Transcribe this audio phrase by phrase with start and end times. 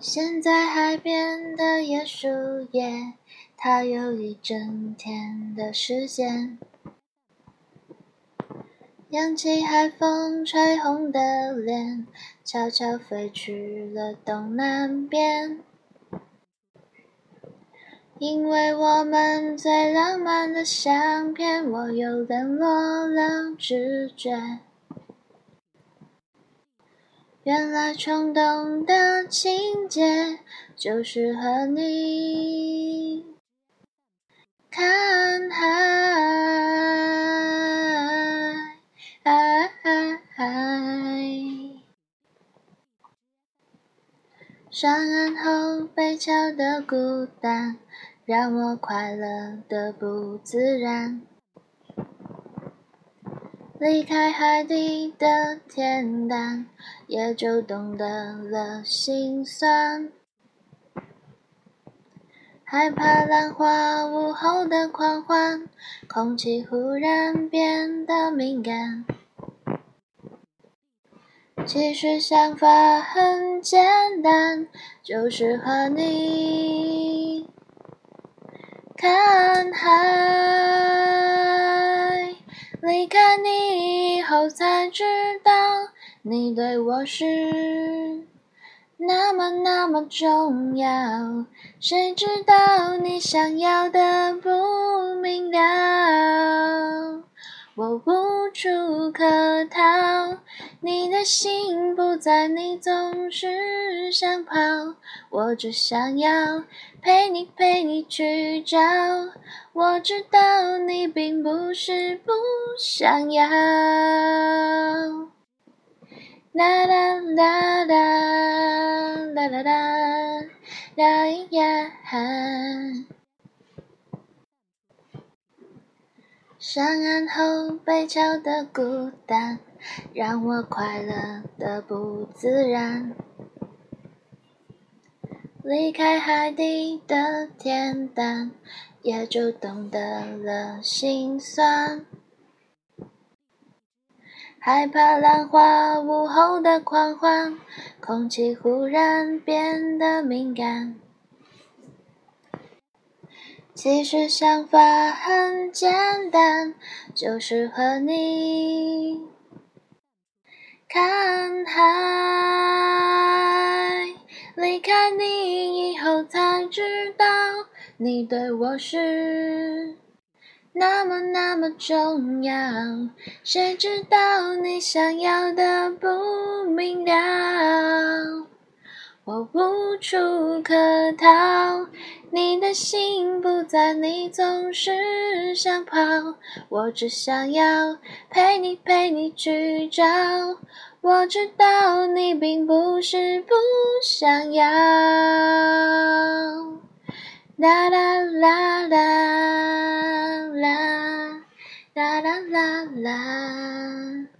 [0.00, 2.28] 现在海边的椰树
[2.70, 3.14] 叶，
[3.56, 6.56] 它有一整天的时间，
[9.10, 12.06] 扬起海风吹红的脸，
[12.44, 15.58] 悄悄飞去了东南边。
[18.20, 24.60] 因为我们最浪漫的相片，我又联络了直觉。
[27.48, 30.38] 原来冲动的情节
[30.76, 33.24] 就是和你
[34.70, 35.62] 看海，
[44.70, 47.78] 上岸后被敲的孤单，
[48.26, 51.22] 让我快乐的不自然。
[53.80, 56.66] 离开海底的恬淡，
[57.06, 60.10] 也就懂得了心酸。
[62.64, 65.68] 害怕浪花午后的狂欢，
[66.08, 69.04] 空气忽然变得敏感。
[71.64, 74.66] 其实想法很简单，
[75.04, 77.48] 就是和你
[78.96, 80.57] 看海。
[82.88, 85.04] 离开你以后才知
[85.44, 85.52] 道，
[86.22, 88.24] 你对我是
[88.96, 91.44] 那么那么重要。
[91.78, 94.48] 谁知道你想要的不
[95.20, 97.22] 明了，
[97.74, 98.17] 我不
[98.58, 100.38] 无处可逃，
[100.80, 104.52] 你的心不在，你总是想跑。
[105.30, 106.64] 我只想要
[107.00, 108.76] 陪你陪你去找，
[109.72, 112.32] 我知道你并不是不
[112.76, 113.48] 想要。
[116.52, 119.72] 啦啦啦啦啦啦啦
[120.96, 121.92] 啦呀。
[126.58, 129.60] 上岸后被敲的孤单，
[130.12, 133.14] 让我快乐的不自然。
[135.62, 138.50] 离开海底的恬淡。
[139.00, 142.04] 也就懂得了心酸，
[144.58, 147.56] 害怕浪花午后的狂欢，
[148.00, 150.96] 空气忽然变得敏感。
[153.72, 156.42] 其实想法很简单，
[157.14, 159.20] 就是和你
[160.88, 161.78] 看海。
[164.56, 167.24] 离开你以后才知道。
[167.96, 169.96] 你对我是
[170.72, 172.54] 那么那么重要，
[173.42, 178.47] 谁知道你想要的不明了，
[179.28, 180.16] 我无处
[180.62, 181.26] 可逃。
[182.30, 185.98] 你的心不在，你总是想跑，
[186.70, 187.98] 我只想要
[188.30, 190.02] 陪你陪你去找。
[191.02, 193.52] 我知道你并不是不
[194.02, 194.64] 想要。
[197.58, 198.96] 啦啦啦啦
[200.54, 201.42] 啦
[201.94, 204.37] 啦啦啦啦。